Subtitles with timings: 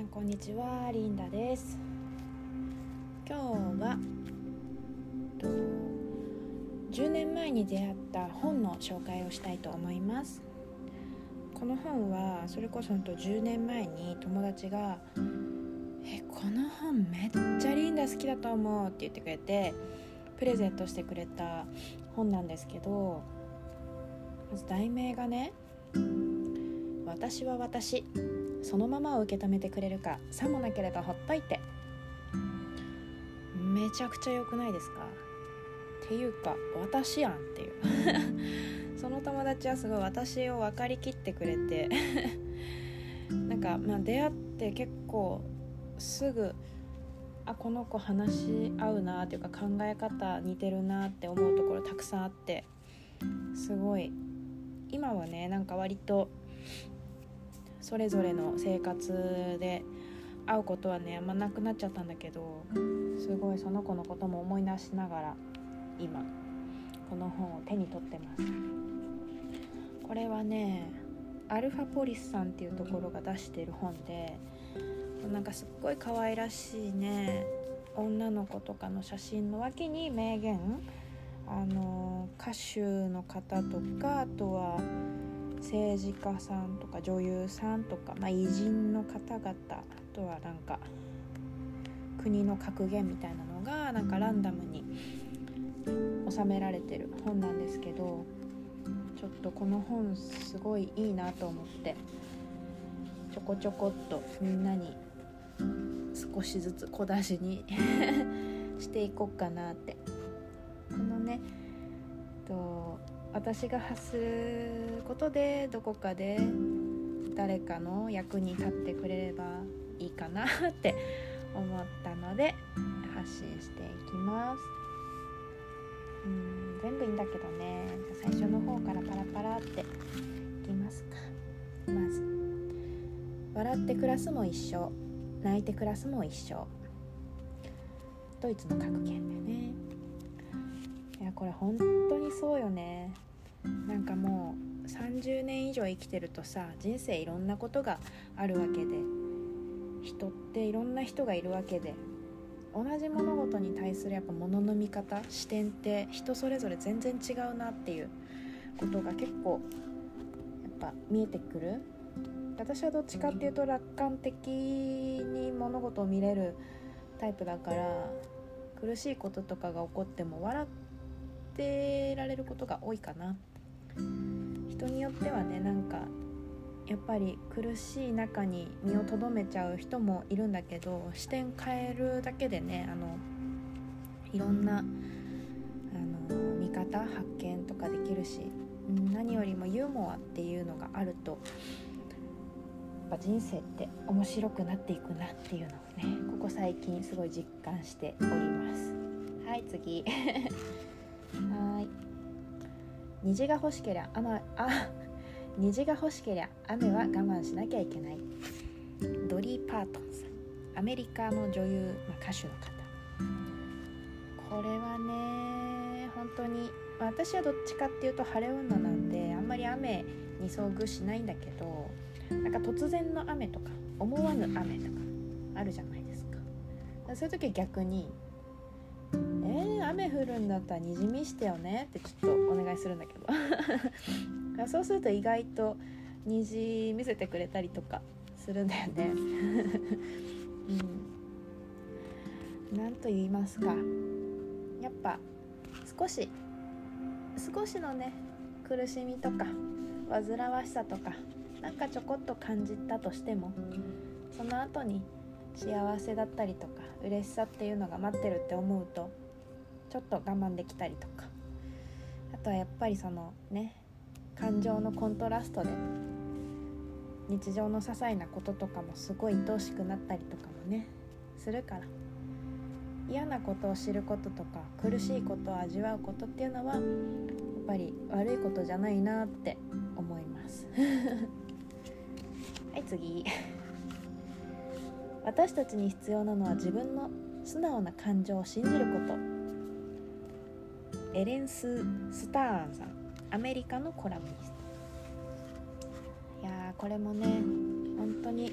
[0.00, 0.90] さんこんにちは。
[0.94, 1.78] リンダです。
[3.28, 3.42] 今日
[3.82, 3.98] は
[6.90, 10.40] 10年前に出会った本の紹介をしたいと思います。
[11.52, 14.96] この本はそれこそと10年前に友達が
[16.06, 19.74] 「えこの本めっちゃリンダ好きだと思う」って言ってくれて
[20.38, 21.66] プレゼントしてくれた
[22.16, 23.20] 本なんですけど
[24.50, 25.52] まず題名がね
[27.04, 28.02] 「私は私
[28.62, 31.60] そのままを受け止めてくれるかさもなければほっといて。
[33.56, 35.06] めちゃくちゃ良くないですか？
[36.04, 37.72] っていうか私やんっていう。
[38.98, 41.88] その友達はすごい私を分かりきってくれて。
[43.48, 45.40] なんかまあ出会って結構
[45.98, 46.52] すぐ
[47.46, 52.64] あこの子話し合うなっていうか考え方似てるなって思うところたくさんあって。
[53.54, 54.12] すごい。
[54.90, 56.28] 今はねなんか割と
[57.80, 59.82] それぞれの生活で
[60.46, 62.64] 会うことはねあんまなくなっちゃったんだけど
[63.18, 65.34] すごいその子のことも思い出しながら
[65.98, 66.22] 今
[67.08, 68.80] この本を手に取ってます。
[70.06, 70.90] これはね
[71.48, 74.36] アルファポリスさんっていうところが出してる本で
[75.32, 77.46] なんかすっごい可愛らしいね
[77.96, 80.58] 女の子とかの写真の脇に名言
[81.46, 84.80] あの歌手の方とかあとは
[85.60, 89.82] 政治家さんとか女優さんとか、まあ、偉人の方々あ
[90.14, 90.78] とはなんか
[92.22, 94.84] 国の格言みたいなのがなんかランダムに
[96.28, 98.24] 収められてる本なんですけど
[99.18, 101.94] ちょっとこの本すごいいいなと思って
[103.32, 104.94] ちょこちょこっとみんなに
[106.34, 107.64] 少しずつ小出しに
[108.80, 109.96] していこうかなって。
[110.90, 111.40] このね
[112.46, 112.98] と
[113.32, 116.38] 私が発することでどこかで
[117.36, 119.44] 誰かの役に立ってくれれば
[119.98, 120.94] いいかなって
[121.54, 122.54] 思ったので
[123.14, 124.60] 発信していきます。
[126.24, 127.88] うん全部いいんだけどね。
[128.22, 129.84] 最初の方からパラパラってい
[130.64, 131.16] きますか。
[131.86, 132.22] まず
[133.54, 134.90] 「笑って暮らすも一生
[135.42, 136.66] 泣いて暮らすも一生」
[138.40, 139.89] ドイツの格言だよね。
[141.30, 143.12] やこれ本当にそうよね。
[143.86, 144.54] なんかも
[144.84, 147.98] う30年以上生きてるとさ人生いろんなことが
[148.36, 148.96] あるわけで
[150.02, 151.94] 人っていろんな人がいるわけで
[152.74, 158.08] 同じ物事に対するやっぱ物の見方視点って人それぞれ全然違うなっていう
[158.78, 159.60] ことが結構
[160.62, 161.82] やっぱ見えてくる。
[162.58, 166.54] 私はどっちかっていうと楽観的に物事を見れる
[167.18, 168.10] タイプだから
[168.78, 170.66] 苦しいこととかが起こっても笑っ
[171.56, 173.36] てられることが多いかな。
[174.68, 175.98] 人によってはねなんか
[176.86, 183.16] やっぱり苦しい中に身をとどめちゃう人もいるんだけど視点変えるだけでねあの
[184.32, 188.40] いろんなあの見方発見とかできるし
[189.12, 191.38] 何よりもユーモアっていうのがあると
[193.10, 198.92] やっぱ人生って面白くなっていくなっていうのをねここ最近すごい実感しております。
[199.46, 200.04] はい次。
[201.34, 201.88] はい。
[203.22, 204.88] 虹が欲しけりゃ雨あ
[205.58, 208.18] 虹が欲しけりゃ雨は我慢しなきゃいけない。
[209.28, 210.30] ドリー・パートンさん。
[210.78, 212.80] アメリカの女優、まあ、歌手の方。
[214.50, 220.04] これはね本当に私はどっちかっていうと晴れ女なんであんまり雨
[220.40, 221.88] に遭遇しないんだけど
[222.30, 224.90] なんか突然の雨とか思わぬ雨とか
[225.54, 226.38] あるじゃないですか。
[227.14, 228.12] そういう時は逆に
[229.12, 233.26] 「えー、雨降るんだったらにじみしてよね」ってちょっとお願いするんだけど。
[234.66, 235.76] そうすると意外と
[236.26, 238.02] 虹見せてくれたりとか
[238.36, 239.10] するんだよね。
[242.72, 243.74] うん、なんと言いますか。
[244.80, 245.18] やっぱ
[245.98, 246.28] 少し
[247.54, 248.12] 少しのね
[248.68, 249.46] 苦しみとか
[250.10, 251.12] 煩わしさとか
[251.60, 253.52] なんかちょこっと感じたとしても
[254.36, 255.02] その後に
[255.54, 259.10] 幸せだったりとか嬉しさっていうのが待ってるって思うと
[259.90, 261.28] ちょっと我慢できたりとか。
[262.32, 263.74] あとはやっぱりそのね
[264.36, 265.68] 感情のコントラストで
[267.28, 270.86] 日常の些細なこととかもすごい愛おしくなったりとかもね
[271.36, 271.82] するから。
[273.08, 276.82] 嫌なことを知ることとか苦しいことを味わうことっていうのはやっ
[277.66, 279.58] ぱり悪いことじゃないなって
[279.96, 280.64] 思います。
[282.72, 283.24] はい次。
[285.24, 287.10] 私たちに必要なのは自分の
[287.44, 289.40] 素直な感情を信じること。
[291.12, 292.88] エレンス・スターンさん
[293.32, 294.52] アメリカのコラムニス
[296.40, 296.46] ト。
[296.46, 297.26] いやこれもね
[297.98, 298.52] 本当に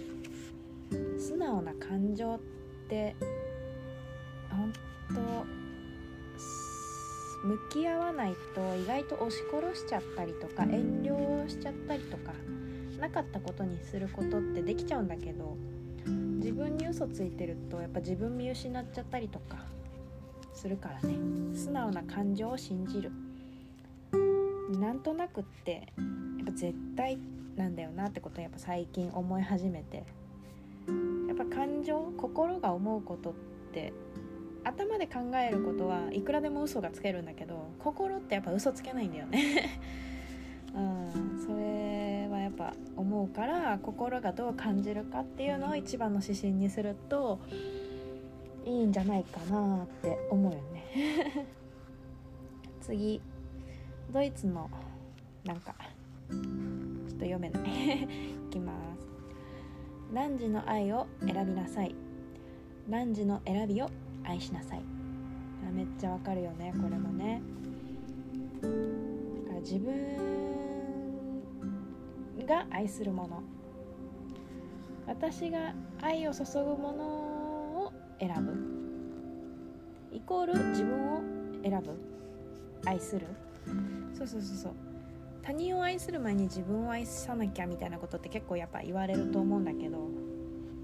[1.17, 2.39] 素直な感情っ
[2.89, 3.15] て
[4.49, 4.73] 本
[5.09, 5.15] 当
[7.47, 12.33] 向き合わないと意外と押し殺しちゃったりとか遠慮しちゃったりとか
[12.99, 15.55] なかったことにすることってできちゃうんだけど
[16.47, 19.65] 自分に嘘ついてるとやっぱ自分見失っちゃったりとか
[20.53, 21.17] するからね。
[21.53, 23.11] 素直な感情を信じる。
[24.79, 25.91] なんとなくって
[26.37, 27.17] やっぱ絶対
[27.57, 30.05] なんだよなってことをやっぱ最近思い始めて。
[31.27, 33.33] やっぱ感情心が思うことっ
[33.73, 33.91] て
[34.63, 39.81] 頭で考えることはいくらでも嘘がつけるんだけど心ってやっぱ嘘つけないんだよね。
[40.73, 41.26] うん。
[43.17, 47.39] 思うから心がどう感じるかっていうのを一番の指針にすると
[48.63, 51.47] いいんじゃないかなって思うよね。
[52.81, 53.19] 次。
[54.13, 54.69] ドイツの
[55.43, 55.75] なんか
[56.29, 56.39] ちょっ
[57.13, 58.03] と読めない。
[58.03, 58.07] い
[58.51, 59.07] きます。
[60.13, 61.95] 汝の愛を選びなさい。
[62.87, 63.89] 汝の選びを
[64.23, 64.81] 愛しなさい。
[65.73, 67.41] めっちゃわかるよねこれもね。
[68.61, 68.67] だ
[69.49, 70.56] から自分
[72.47, 73.43] が愛するもの。
[75.05, 77.05] 私が愛を注ぐもの
[77.85, 78.33] を選
[80.11, 80.15] ぶ。
[80.15, 81.21] イコール自分を
[81.63, 81.95] 選ぶ。
[82.85, 83.27] 愛する。
[84.17, 84.73] そうそうそうそう。
[85.47, 89.97] 他人を愛する前に自分を愛さなきゃみたいなことって結構やっぱ言われると思うんだけど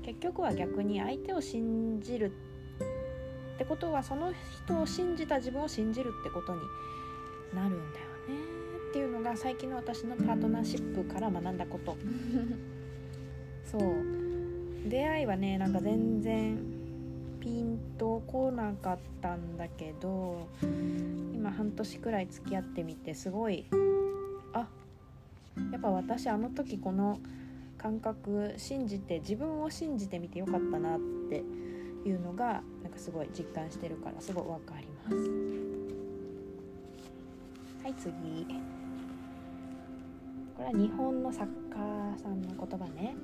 [0.04, 2.32] 結局は逆に相手を信じる
[3.56, 4.32] ってことはその
[4.66, 6.62] 人を信じた自分を信じるってことに
[7.54, 8.63] なるんだよね。
[9.34, 11.98] が最近の私のパートナーシップから学んだこと。
[13.66, 13.82] そう。
[14.88, 16.58] 出会いはねなんか全然
[17.40, 23.66] ピンとこなかったんだけど今半年くらい付き合ってみてすごい
[24.52, 24.68] あ
[25.72, 27.18] やっぱ私あの時この
[27.78, 31.44] 感覚信じて自分を信じてみてよかったなって
[32.06, 35.16] いうのがなんかすごい実感してるからすごい分かります。
[37.84, 38.83] はい次
[40.56, 43.16] これは日本の作家さんの言葉ね。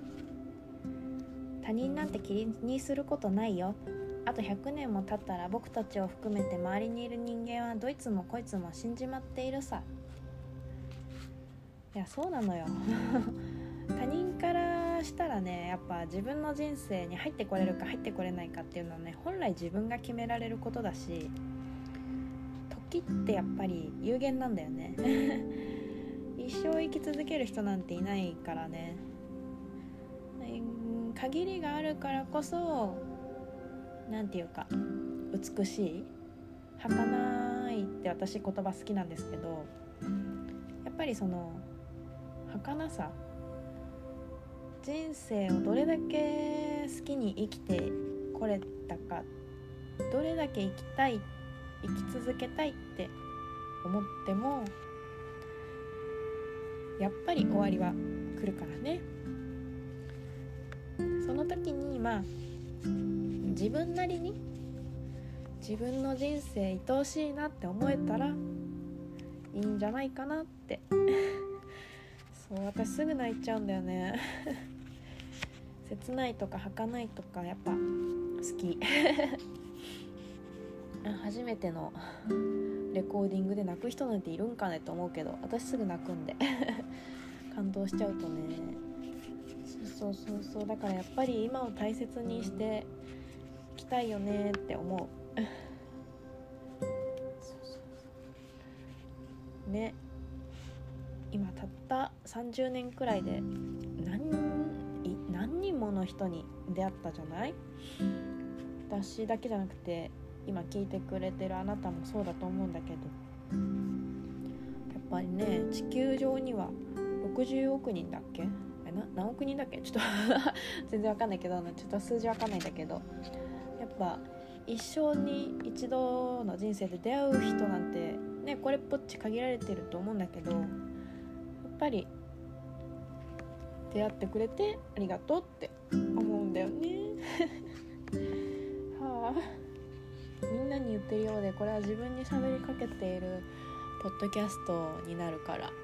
[1.63, 3.75] 他人なんて気にすることないよ。
[4.25, 9.81] あと100年も経ったら僕たちを含めて周りにいる人間はどいつもこいつも死んじまっているさ。
[11.95, 12.65] いやそうなのよ。
[13.87, 21.29] 他人からしたらねやっぱ自分の人生に入ってこれるか入ってこれないかっていうのはね本来自分が決められることだし
[22.91, 24.95] 時ってやっぱり有限なんだよね。
[26.39, 28.97] 一生生き続ける人なんていないからね。
[31.19, 32.95] 限りがあるからこそ
[34.09, 34.65] 何て言うか
[35.33, 36.05] 美しい
[36.77, 39.65] 儚いって私言葉好きなんですけど
[40.85, 41.51] やっぱりその
[42.53, 43.11] 儚さ
[44.81, 47.91] 人生をどれだけ好きに生きて
[48.33, 49.23] これたか
[50.13, 51.19] どれだけ生きたい
[51.83, 53.09] 生き続けたいって
[53.85, 54.63] 思っても
[56.99, 57.93] やっぱり終わりは
[58.39, 59.01] 来るからね。
[61.25, 62.23] その時にまあ
[62.83, 64.33] 自分なりに
[65.59, 68.29] 自分の人生愛おしいなって思えたらい
[69.53, 70.79] いんじゃないかなって。
[72.49, 74.19] そう私すぐ泣いちゃうんだよね。
[75.89, 77.77] 切ないとか儚いとかやっぱ好
[78.57, 78.79] き。
[81.23, 81.93] 初めての
[82.93, 86.35] レコーディングで泣く人なんているんかねと思うけど私すぐ泣くんで。
[87.55, 88.41] 感動しちゃうとね。
[89.97, 90.43] そうそうそう。
[90.43, 92.85] そうだからやっぱり今を大切にして
[93.75, 95.09] いきたいよねって思
[99.67, 99.69] う。
[99.71, 99.93] ね。
[101.31, 103.39] 今たった30年くらいで
[104.03, 104.31] 何
[105.31, 106.43] 何人もの人に
[106.73, 107.53] 出会ったじゃない？
[108.89, 110.09] 私だけじゃなくて
[110.49, 112.97] 今聞いてくれてるあなたもそうだと思うんだけど。
[113.51, 116.69] やっぱりね地球上には
[117.35, 118.47] 60億人だっけ？
[118.85, 119.77] えな何億人だっけ？
[119.79, 119.99] ちょっと
[120.89, 123.01] 全然わかんないけどちょっと数字わかんないんだけど。
[123.79, 124.19] やっぱ
[124.67, 128.15] 一生に一度の人生で出会う人なんて
[128.45, 130.61] ねこれっぽっち限られてると思うんだけどやっ
[131.79, 132.07] ぱり
[133.93, 136.99] 出会ってくれてありがとうって思うんだよね。
[139.01, 139.58] はあ。
[140.41, 143.41] みんなに言ってるようでこれは自分に喋りかけている
[144.01, 145.71] ポッドキャストになるから。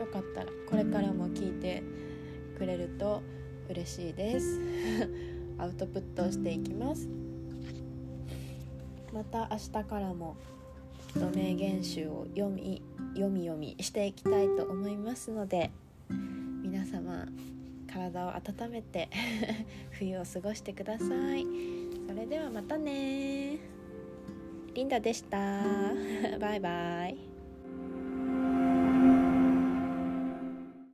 [0.00, 1.82] よかったらこれからも聞いて
[2.56, 3.20] くれると
[3.68, 4.58] 嬉しいです。
[5.58, 7.06] アウトプットしていきます。
[9.12, 10.36] また明日からも
[11.34, 12.82] 名言集を読み
[13.14, 15.70] 読み読みしていきたいと思いますので
[16.62, 17.26] 皆様
[17.92, 19.08] 体を温めて
[19.90, 21.04] 冬を過ごしてくださ
[21.36, 21.89] い。
[22.10, 23.56] それではまたね
[24.74, 25.38] リンダでした。
[26.40, 27.29] バイバイ。